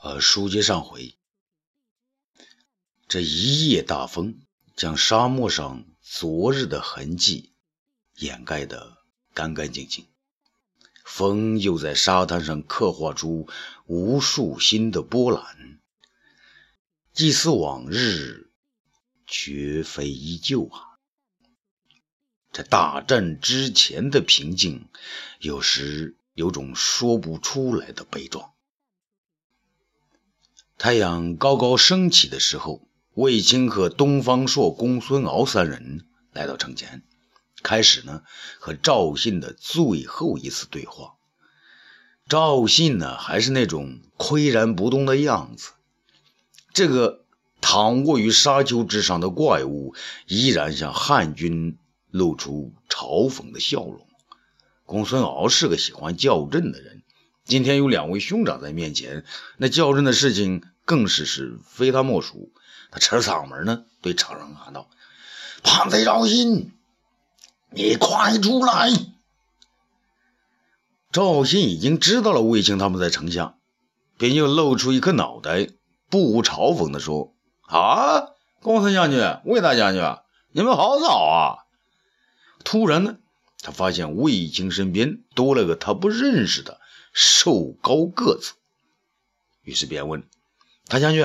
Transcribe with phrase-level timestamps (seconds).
[0.00, 1.16] 呃，书接上回，
[3.08, 4.40] 这一夜大风
[4.76, 7.54] 将沙漠上昨日的痕迹
[8.16, 8.98] 掩盖得
[9.32, 10.06] 干干净净，
[11.04, 13.48] 风又在沙滩上刻画出
[13.86, 15.80] 无数新的波澜，
[17.12, 18.50] 祭祀往日，
[19.26, 20.98] 绝非依旧啊！
[22.52, 24.88] 这大战之前的平静，
[25.40, 28.53] 有时有种说不出来的悲壮。
[30.84, 37.02] 太阳高高升起的时候，卫青和东方朔、公孙敖三人来到城前，
[37.62, 38.20] 开始呢
[38.58, 41.14] 和赵信的最后一次对话。
[42.28, 45.70] 赵信呢还是那种岿然不动的样子，
[46.74, 47.24] 这个
[47.62, 49.94] 躺卧于沙丘之上的怪物
[50.26, 51.78] 依然向汉军
[52.10, 54.06] 露出嘲讽的笑容。
[54.84, 57.02] 公孙敖是个喜欢较真的人，
[57.46, 59.24] 今天有两位兄长在面前，
[59.56, 60.62] 那较真的事情。
[60.84, 62.52] 更是是非他莫属。
[62.90, 64.88] 他扯嗓门呢，对场上喊道
[65.64, 66.72] ：“叛贼赵信，
[67.70, 68.90] 你快出来！”
[71.10, 73.56] 赵信已经知道了卫青他们在城下，
[74.16, 75.68] 便又露出一颗脑袋，
[76.08, 77.34] 不无嘲讽地说
[77.66, 78.30] ：“啊，
[78.60, 80.02] 公孙将军、魏大将军，
[80.52, 81.66] 你们好早啊！”
[82.64, 83.18] 突然呢，
[83.60, 86.80] 他发现卫青身边多了个他不认识的
[87.12, 88.52] 瘦高个子，
[89.62, 90.28] 于是便问。
[90.88, 91.24] 大将军，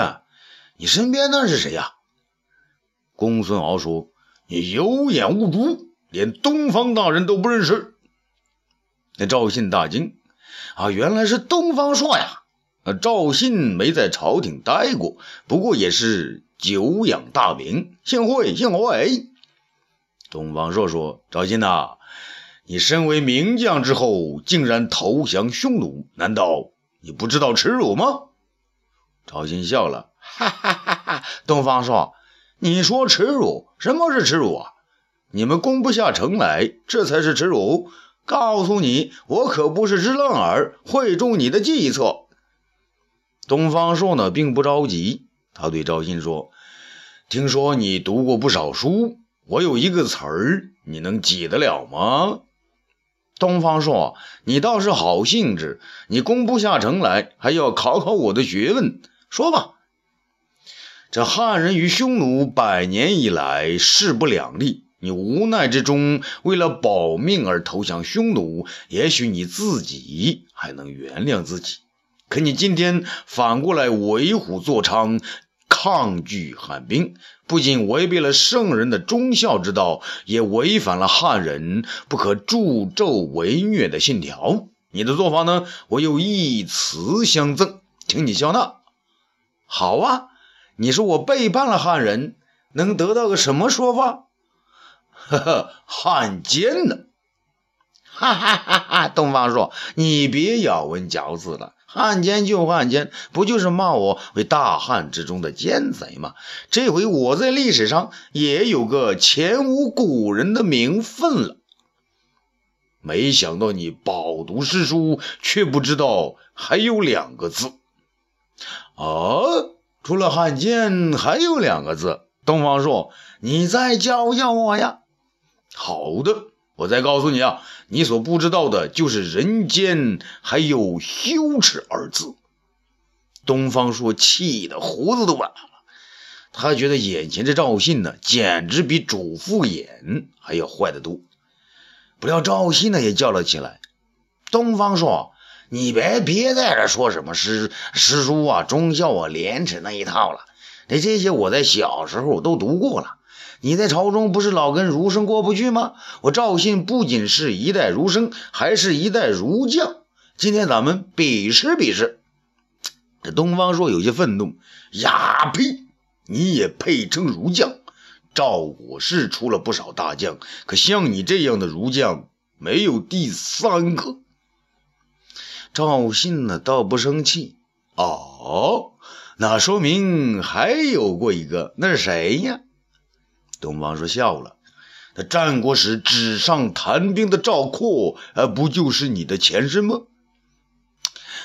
[0.77, 1.93] 你身边那是谁呀？
[3.15, 4.09] 公孙敖说
[4.47, 7.95] ：“你有眼无珠，连东方大人都不认识。”
[9.17, 10.15] 那赵信大惊
[10.75, 12.43] ：“啊，原来是东方朔呀！”
[13.01, 19.27] 赵信没在朝廷待过，不过也是久仰大名，幸会幸会。
[20.31, 21.97] 东方朔说：“赵信呐，
[22.63, 26.69] 你身为名将之后，竟然投降匈奴，难道
[27.01, 28.28] 你不知道耻辱吗？”
[29.31, 31.23] 赵鑫笑了，哈哈哈哈！
[31.45, 32.15] 东方朔，
[32.57, 33.67] 你说耻辱？
[33.77, 34.71] 什么是耻辱啊？
[35.29, 37.91] 你们攻不下城来，这才是耻辱。
[38.25, 42.21] 告诉你，我可不是只愣儿，会中你的计策。
[43.47, 46.49] 东方朔呢，并不着急，他对赵信说
[47.29, 52.39] ：“听说你读过不少书，我有一个词儿，你能记得了吗？”
[53.37, 58.99] 东方朔，你倒是好兴致，你攻不下城来，还要考考我的学问。
[59.29, 59.71] 说吧，
[61.11, 71.77] 这汉人与匈奴百年以来势不两立，你无奈之中为了保命而投降匈奴，也许你自己还能原谅自己。
[72.27, 75.21] 可你今天反过来为虎作伥，
[75.67, 77.15] 抗拒汉兵，
[77.47, 84.67] 不仅违背了圣人的忠孝之道，也违反了汉人不可助纣为虐的信条。
[84.91, 85.67] 你的做法呢？
[85.87, 88.78] 我有一词相赠，请你笑纳。
[89.71, 90.29] 好啊，
[90.77, 92.35] 你说我背叛了汉人，
[92.73, 94.25] 能得到个什么说法？
[95.11, 96.97] 呵呵，汉奸呢？
[98.11, 99.07] 哈哈哈哈！
[99.07, 106.33] 东方朔，你别咬文嚼字了，汉奸就汉奸，不就是骂我为大汉之中的奸贼吗？
[106.71, 111.57] 这回我在历史上也有个前无古人的名分了。
[113.01, 117.71] 没想到你饱读诗书，却不知道还有两个字。
[118.95, 122.21] 哦，除了汉奸，还有两个字。
[122.45, 123.11] 东方朔，
[123.41, 124.99] 你再教教我呀！
[125.75, 132.33] 好的，我再告诉你啊，你所不知道的就是人间还有羞耻二字。
[133.45, 135.55] 东方朔气得胡子都完了，
[136.51, 141.19] 他觉得眼前这赵信呢，简直比主父偃还要坏得多。
[142.19, 143.79] 不料赵信呢，也叫了起来
[144.49, 145.33] ：“东方朔。”
[145.69, 150.39] 你别别在这说什么师师叔啊、忠孝啊、廉耻那一套了，
[150.87, 153.17] 那这些我在小时候都读过了。
[153.61, 155.93] 你在朝中不是老跟儒生过不去吗？
[156.21, 159.97] 我赵信不仅是一代儒生，还是一代儒将。
[160.37, 162.19] 今天咱们比试比试。
[163.21, 164.55] 这东方朔有些愤怒
[164.91, 165.83] ：“呀呸！
[166.25, 167.73] 你也配称儒将？
[168.33, 174.19] 赵国是出了不少大将，可像你这样的儒将，没有第三个。”
[175.73, 177.55] 赵信呢，倒不生气
[177.95, 178.93] 哦，
[179.37, 182.61] 那说明还有过一个，那是谁呀？
[183.61, 184.55] 东方朔笑了，
[185.15, 190.01] 那战国时纸上谈兵的赵括，呃，不就是你的前身吗？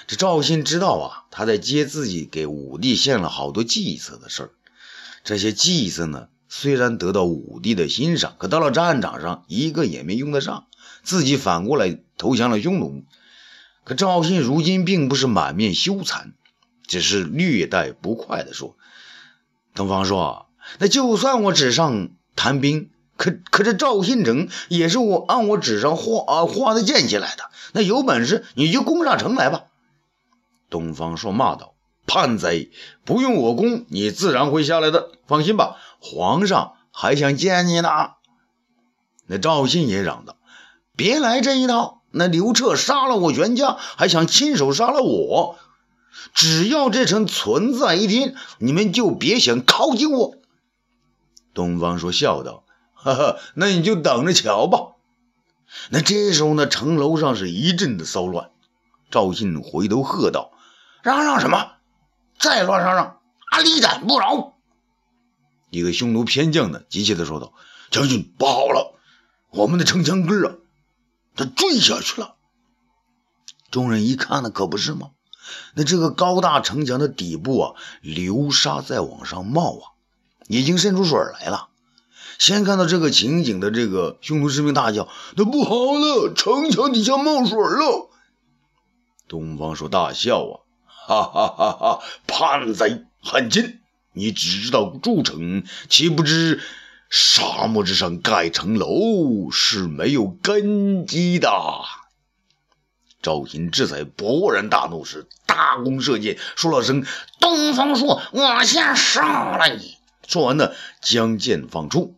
[0.06, 4.50] 这赵信知道啊，他在接自己给武帝献了好多计策的事儿。
[5.22, 10.66] 这些计策呢，虽然得到武帝的欣赏，可到了战场上，一个也没用得上，
[11.02, 13.04] 自己反过来投降了匈奴。
[13.84, 16.32] 可赵信如今并不是满面羞惭，
[16.86, 18.76] 只是略带不快地说
[19.74, 20.46] ：“东方朔，
[20.78, 27.50] 那就算我纸上谈兵，可可这赵信成也是我按我纸上画啊画的建起来的。
[27.72, 29.64] 那有本事你就攻上城来吧！”
[30.70, 31.74] 东方朔骂道
[32.06, 32.70] ：“叛贼，
[33.04, 35.10] 不用我攻，你自然会下来的。
[35.26, 37.88] 放心吧，皇上还想见你呢。”
[39.26, 40.36] 那赵信也嚷道
[40.96, 42.02] ：“别来这一套！
[42.14, 45.58] 那刘彻杀了我全家，还想亲手杀了我。
[46.32, 50.36] 只要这城存在一天，你们就别想靠近我。”
[51.52, 52.64] 东方朔笑道
[52.94, 54.94] ：“哈哈，那你就等着瞧吧。”
[55.90, 58.50] 那这时候呢，城楼上是一阵的骚乱。
[59.10, 60.52] 赵信回头喝道
[61.02, 61.72] ：“嚷嚷什么？
[62.38, 63.18] 再乱嚷嚷，
[63.50, 64.54] 啊，立斩不饶！”
[65.70, 67.52] 一个匈奴偏将呢，急切地说道
[67.90, 68.94] ：“将军，不好了！”
[69.50, 70.54] 我们的城墙根啊，
[71.36, 72.34] 他坠下去了。
[73.70, 75.10] 众人一看，那可不是吗？
[75.74, 79.82] 那这个高大城墙的底部啊，流沙在往上冒啊，
[80.48, 81.68] 已经渗出水来了。
[82.38, 88.10] 先看到这个情景的这个匈奴士兵大叫：“那不好了，城墙底下冒水了！”
[89.28, 90.54] 东方朔大笑啊，
[90.86, 92.04] 哈哈哈哈！
[92.26, 93.80] 叛贼汉奸，
[94.12, 96.62] 你只知道筑城，岂不知？
[97.16, 101.48] 沙漠之上盖城楼是没有根基的。
[103.22, 107.06] 赵信这才勃然大怒，是大弓射箭，说了声
[107.38, 109.96] ：“东方朔，我先杀了你！”
[110.26, 112.16] 说完呢，将剑放出。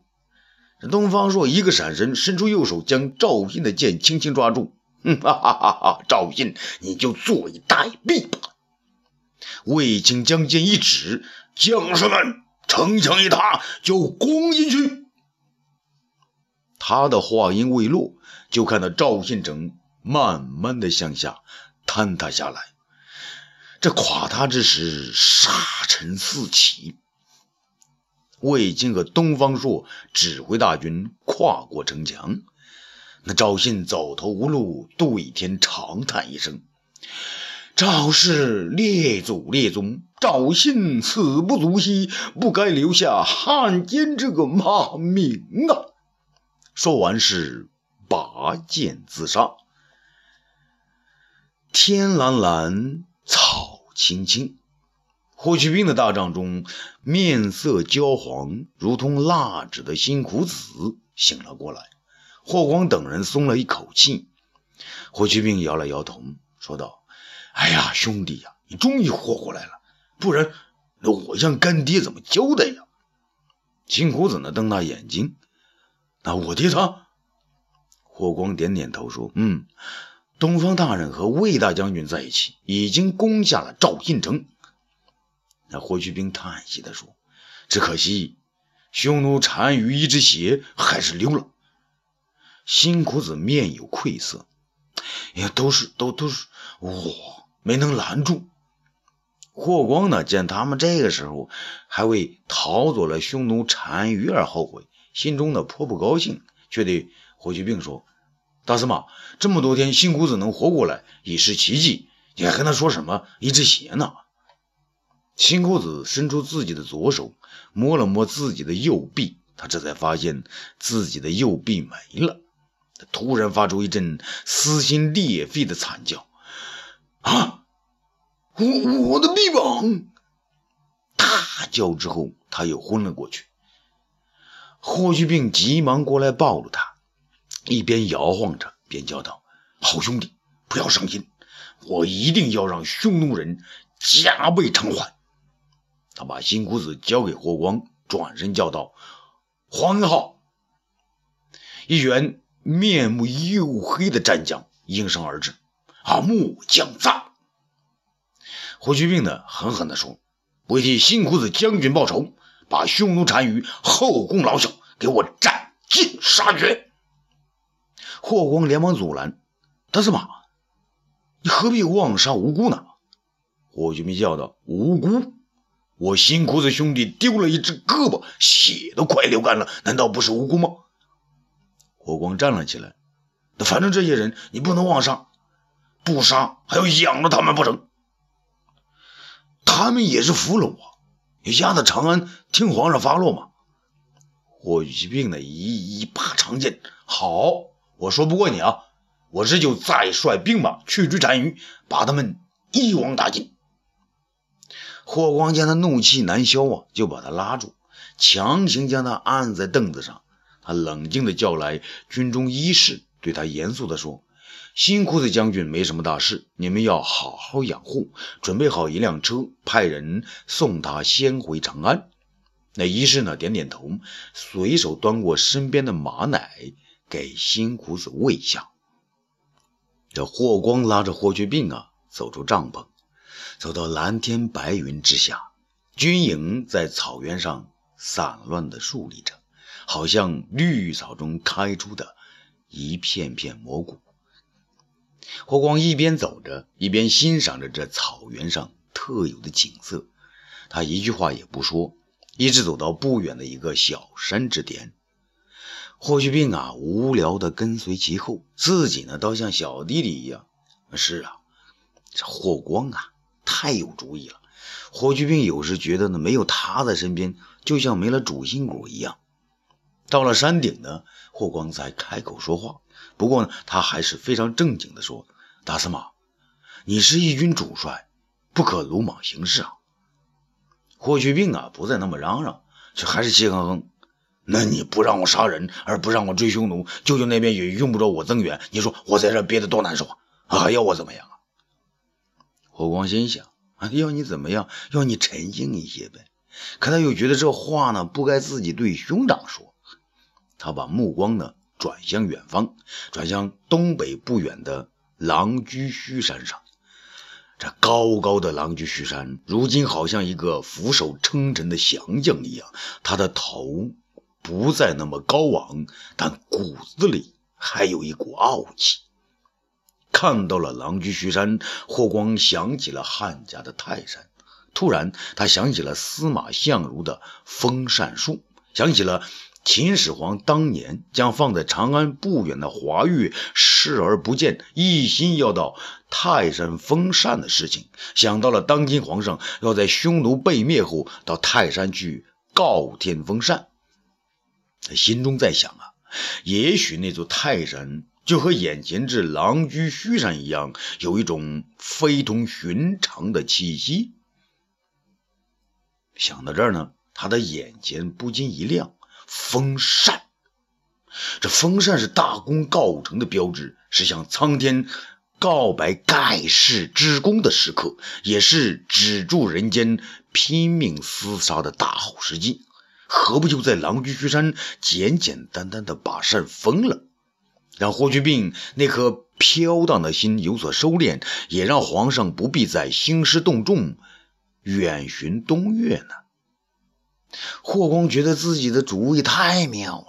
[0.90, 4.72] 东方朔一个闪身，伸出右手将赵信的剑轻轻抓住。
[5.04, 5.98] 哼哈哈哈哈！
[6.08, 8.38] 赵信，你就坐以待毙吧！
[9.66, 11.22] 卫青将剑一指，
[11.54, 12.45] 将士们。
[12.66, 15.06] 城墙一塌，就攻进去。
[16.78, 18.14] 他的话音未落，
[18.50, 19.72] 就看到赵信成
[20.02, 21.40] 慢慢的向下
[21.86, 22.60] 坍塌下来。
[23.80, 25.50] 这垮塌之时，沙
[25.88, 26.96] 尘四起。
[28.40, 32.36] 魏晋和东方朔指挥大军跨过城墙，
[33.24, 36.62] 那赵信走投无路，对天长叹一声。
[37.76, 45.92] 赵氏列祖列宗，赵信死不足惜，不该留下汉奸这个骂名啊！
[46.74, 47.68] 说完是
[48.08, 49.50] 拔剑自杀。
[51.70, 54.56] 天蓝蓝，草青青。
[55.34, 56.64] 霍去病的大帐中，
[57.02, 61.82] 面色焦黄，如同蜡纸的辛苦子醒了过来。
[62.42, 64.30] 霍光等人松了一口气。
[65.10, 66.22] 霍去病摇了摇头，
[66.58, 67.02] 说道。
[67.56, 69.80] 哎呀，兄弟呀，你终于活过来了，
[70.18, 70.52] 不然
[71.00, 72.82] 那我向干爹怎么交代呀？
[73.86, 75.36] 辛苦子呢，瞪大眼睛。
[76.22, 77.06] 那我爹他？
[78.02, 79.66] 霍光点点头说：“嗯，
[80.38, 84.44] 东方大人和魏大将军在一起，已经攻下了赵信城。”
[85.68, 87.16] 那霍去病叹息的说
[87.68, 88.36] ：“只可惜，
[88.92, 91.48] 匈奴单于一只鞋还是溜了。”
[92.66, 94.46] 辛苦子面有愧色，
[95.32, 96.46] 也都是都都是
[96.80, 97.45] 我。
[97.66, 98.44] 没能拦住
[99.50, 100.22] 霍光呢？
[100.22, 101.50] 见他们这个时候
[101.88, 108.04] 还为逃走了匈奴单于而后悔，心中呢颇不高兴，却对霍去病说
[108.64, 109.06] ：“大司马，
[109.40, 114.12] 这么多天辛苦子能活过来已是奇迹，你还跟他说什么一只鞋呢？”
[115.34, 117.32] 辛苦子伸出自己的左手
[117.72, 120.44] 摸了摸自己的右臂，他这才发现
[120.78, 122.38] 自己的右臂没了，
[122.96, 126.28] 他突然发出一阵撕心裂肺的惨叫。
[127.22, 127.55] 啊！
[128.58, 130.06] 我我的臂膀！
[131.16, 133.44] 大叫之后，他又昏了过去。
[134.80, 136.94] 霍去病急忙过来抱住他，
[137.64, 139.42] 一边摇晃着，边叫道
[139.80, 140.32] ：“好兄弟，
[140.68, 141.28] 不要伤心，
[141.86, 143.62] 我一定要让匈奴人
[143.98, 145.14] 加倍偿还。”
[146.14, 148.94] 他把辛苦子交给霍光，转身叫道
[149.68, 150.40] ：“黄云浩！”
[151.88, 155.54] 一员面目黝黑的战将应声而至。
[156.04, 156.20] 啊！
[156.20, 157.25] 木匠在。
[158.78, 160.18] 霍去病呢，狠狠地说
[160.68, 162.34] ：“为替辛苦子将军报仇，
[162.68, 166.88] 把匈奴单于后宫老小给我斩尽杀绝。”
[168.20, 169.40] 霍光连忙阻拦
[169.90, 170.28] ：“大司马，
[171.42, 172.84] 你何必妄杀无辜呢？”
[173.72, 175.32] 霍去病叫道：“无辜？
[175.98, 180.68] 我辛苦子兄弟丢了一只胳膊，血都快流干了，难道不是无辜吗？”
[181.96, 182.94] 霍光站了起来
[183.58, 185.26] ：“那反正这些人你不能妄杀。”
[186.04, 187.88] 不杀还要养着他们不成？
[189.66, 190.96] 他们也是俘虏啊！
[191.42, 193.48] 你压在长安听皇上发落吗？
[194.48, 197.52] 霍去病的一一把长剑，好，
[197.98, 198.78] 我说不过你啊！
[199.30, 202.38] 我这就再率兵马去追单于，把他们
[202.72, 203.54] 一网打尽。
[205.04, 207.74] 霍光见他怒气难消啊，就把他拉住，
[208.16, 210.22] 强行将他按在凳子上。
[210.62, 214.24] 他冷静地叫来军中医士，对他严肃地说
[214.76, 222.10] ：“新裤子将军没什么大事，你们要好好养护，准备好一辆车，派人送他先回长安。”
[222.76, 223.90] 那医士呢，点点头，
[224.34, 226.74] 随手端过身边的马奶
[227.08, 228.68] 给新裤子喂下。
[230.12, 232.86] 这霍光拉着霍去病啊，走出帐篷，
[233.58, 235.52] 走到蓝天白云之下，
[235.96, 239.32] 军营在草原上散乱地竖立着。
[239.86, 242.14] 好像绿草中开出的
[242.68, 244.02] 一片片蘑菇。
[245.46, 250.06] 霍光一边走着，一边欣赏着这草原上特有的景色。
[250.68, 251.94] 他一句话也不说，
[252.36, 254.92] 一直走到不远的一个小山之巅。
[255.98, 260.46] 霍去病啊，无聊地跟随其后，自己呢，倒像小弟弟一样。
[260.92, 261.32] 是啊，
[262.10, 263.12] 这霍光啊，
[263.44, 264.40] 太有主意了。
[264.90, 269.18] 霍去病有时觉得呢，没有他在身边，就像没了主心骨一样。
[270.08, 272.80] 到了山顶呢，霍光才开口说话。
[273.16, 275.26] 不过呢，他还是非常正经地说
[275.64, 276.08] ：“大司马，
[276.84, 278.08] 你是义军主帅，
[278.52, 279.72] 不可鲁莽行事啊。”
[280.98, 282.62] 霍去病啊，不再那么嚷嚷，
[282.94, 283.88] 却还是气哼哼
[284.44, 290.16] ：“那你不让我杀人，而不让我追匈奴，舅舅那边也用不着我增援，你说我在这憋得多难受啊！
[290.46, 291.34] 啊，要我怎么样啊？”
[292.70, 293.46] 霍光心想
[293.76, 294.68] ：“啊，要你怎么样？
[294.92, 296.24] 要你沉静一些呗。”
[296.80, 299.74] 可他又觉得这话呢，不该自己对兄长说。
[300.58, 302.74] 他把目光呢转向远方，
[303.12, 306.60] 转向东北不远的狼居胥山上。
[307.58, 312.68] 这高高的狼居胥山，如今好像一个俯首称臣的降将一样。
[313.02, 313.90] 他的头
[314.42, 315.86] 不再那么高昂，
[316.16, 319.00] 但骨子里还有一股傲气。
[320.12, 321.58] 看到了狼居胥山，
[321.88, 324.28] 霍光想起了汉家的泰山。
[324.74, 328.42] 突然，他想起了司马相如的风扇术，
[328.74, 329.22] 想起了。
[329.66, 335.76] 秦始皇当年将放在长安不远的华岳视而不见，一心要到
[336.08, 343.66] 泰山封禅的事情，想到了当今皇上要在匈奴被灭后到泰山去告天封禅，
[344.82, 345.98] 他心中在想啊，
[346.44, 354.12] 也许那座泰山就和眼前这狼居胥山一样，有一种非同寻常的气息。
[356.14, 358.92] 想到这儿呢，他的眼前不禁一亮。
[359.26, 360.22] 封禅，
[361.40, 364.86] 这封禅是大功告成的标志，是向苍天
[365.38, 370.00] 告白盖世之功的时刻，也是止住人间
[370.32, 372.62] 拼命厮杀的大好时机。
[373.08, 377.04] 何不就在狼居胥山简简单单的把扇封了，
[377.78, 383.96] 让霍去病那颗飘荡的心有所收敛，也让皇上不必再兴师动众，
[384.62, 386.25] 远寻东岳呢？
[387.62, 390.06] 霍光觉得自己的主意太妙了，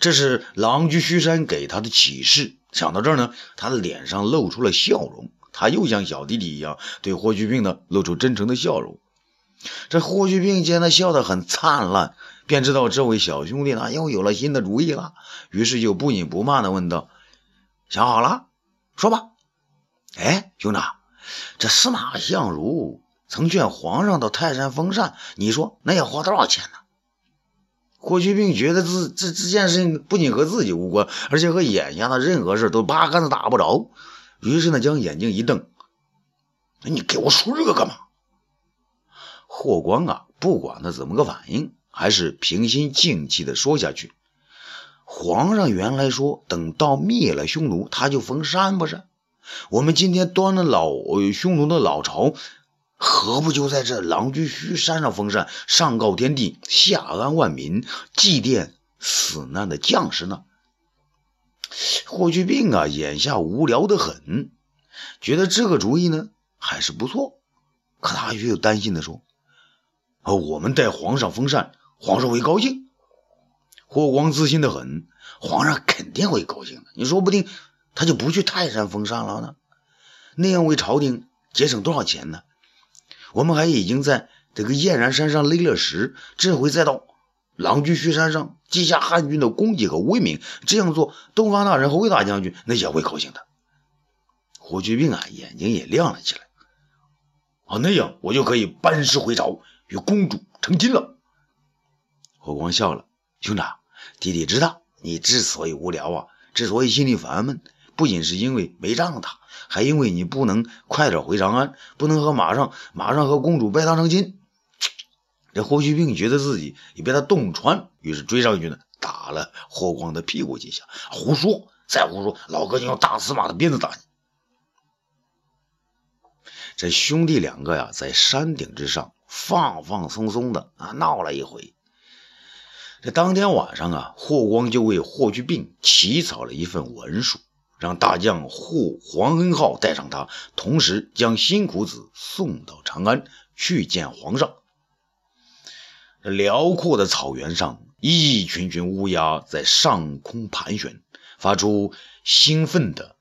[0.00, 2.56] 这是狼居胥山给他的启示。
[2.72, 5.30] 想到这儿呢，他的脸上露出了笑容。
[5.52, 8.98] 他又像小弟弟一样对霍去病呢露出真诚的笑容。
[9.88, 12.16] 这霍去病见他笑得很灿烂，
[12.46, 15.12] 便知道这位小兄弟呢又有了新的主意了，
[15.50, 17.08] 于是就不紧不慢地问道
[17.88, 18.46] ：“想好了，
[18.96, 19.28] 说吧。”
[20.18, 20.96] 哎，兄长，
[21.58, 23.03] 这司马相如。
[23.26, 26.78] 曾劝皇上到泰山封禅，你说那要花多少钱呢？
[27.98, 33.88] 霍去病觉得自这这件事情不仅和自己无关，而且和眼下的任何事都八竿子打不着。
[34.40, 35.64] 于是呢，将眼睛一瞪
[36.84, 37.94] ：“那你给我说这个干嘛？”
[39.48, 44.12] 霍光啊，不管他怎么个反应，还是平心静气的说下去
[45.04, 49.02] ：“皇上原来说，等到灭了匈奴，他就封山，不是？
[49.70, 50.92] 我们今天端了老
[51.32, 52.34] 匈奴的老巢。”
[53.04, 60.44] 何不就在这狼居胥山上封禅，上告天地，下安万民，祭奠死难的将士呢？
[62.06, 64.50] 霍去病啊，眼下无聊得很，
[65.20, 67.38] 觉得这个主意呢还是不错。
[68.00, 69.22] 可他却又担心的说
[70.24, 72.88] ：“哦，我们带皇上封禅，皇上会高兴。”
[73.86, 75.08] 霍光自信的很，
[75.40, 76.84] 皇上肯定会高兴的。
[76.94, 77.46] 你说不定
[77.94, 79.56] 他就不去泰山封禅了呢，
[80.36, 82.40] 那样为朝廷节省多少钱呢？
[83.34, 87.04] 我们还已经在这个燕然山上勒了石，这回再到
[87.56, 90.40] 狼居胥山上记下汉军的功绩和威名。
[90.66, 93.46] 这样做，东方大人和魏大将军那也会高兴的。
[94.58, 96.42] 霍去病啊，眼睛也亮了起来。
[97.66, 101.18] 啊，那样我就可以班师回朝，与公主成亲了。
[102.38, 103.04] 霍光笑了，
[103.40, 103.76] 兄长，
[104.20, 107.60] 弟弟知道你之所以无聊啊，之所以心里烦闷，
[107.96, 114.38] 不仅是因为没让他，还因为你不能快点回长安，不能和马上马上和公主拜堂成亲。
[115.52, 120.84] 这霍去病觉得自己也被他洞穿，于是追上去呢，打了霍光的屁股几下。
[121.12, 123.96] 胡说，再胡说，老哥就用大司马的鞭子打你。
[126.76, 131.72] 这兄弟两个呀，在山顶之上放放松松的啊闹了一回。
[133.00, 137.38] 这当天晚上啊，霍光就为霍去病起草了一份文书，
[137.78, 143.24] 让大将霍黄恩浩带上他，同时将辛苦子送到长安
[143.56, 144.54] 去见皇上。
[146.22, 151.02] 辽阔的草原上，一群群乌鸦在上空盘旋，
[151.38, 153.16] 发出兴奋的、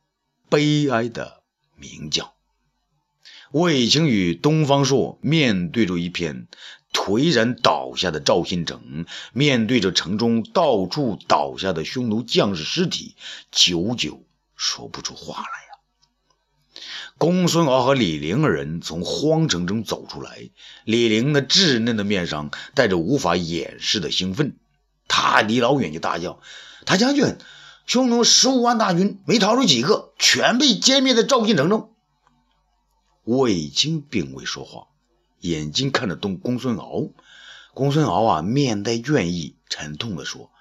[0.50, 1.44] 悲哀的
[1.76, 2.34] 鸣叫。
[3.52, 6.48] 卫青与东方朔面对着一片
[6.92, 13.16] 颓然倒下的赵信整，面对着城中到处倒下的匈奴将士尸体，
[13.52, 14.24] 久久
[14.64, 16.82] 说不出话来呀。
[17.18, 20.50] 公孙敖和李陵二人从荒城中走出来，
[20.86, 24.58] 李陵那稚嫩的面上带着无法掩饰的兴奋，
[25.10, 26.40] 他离老远就大叫
[26.86, 27.36] ：“大将军，
[27.86, 31.94] 匈奴十五万大军没逃出几个，全被歼灭在赵信城中。”
[33.26, 34.88] 魏青并未说话，
[35.42, 37.10] 眼睛看着东公孙敖。
[37.74, 40.52] 公孙敖啊，面带倦意，沉痛地说：“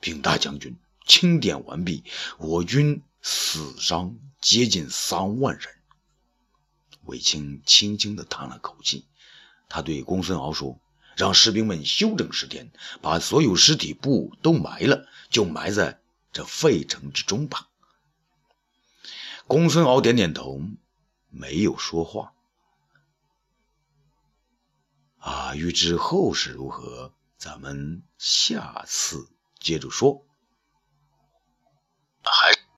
[0.00, 0.76] 禀大将军，
[1.06, 2.02] 清点完毕，
[2.38, 5.68] 我军死伤接近三万人。”
[7.04, 9.06] 卫青轻轻地叹了口气，
[9.68, 10.78] 他对公孙敖说
[11.16, 16.00] ：“让士兵们休整十天，把所有尸体部都埋了，就埋在
[16.32, 17.70] 这废城之中吧。”
[19.48, 20.60] 公孙敖点点头。
[21.34, 22.34] 没有说话
[25.16, 25.54] 啊！
[25.54, 30.26] 欲知后事如何，咱们下次接着说。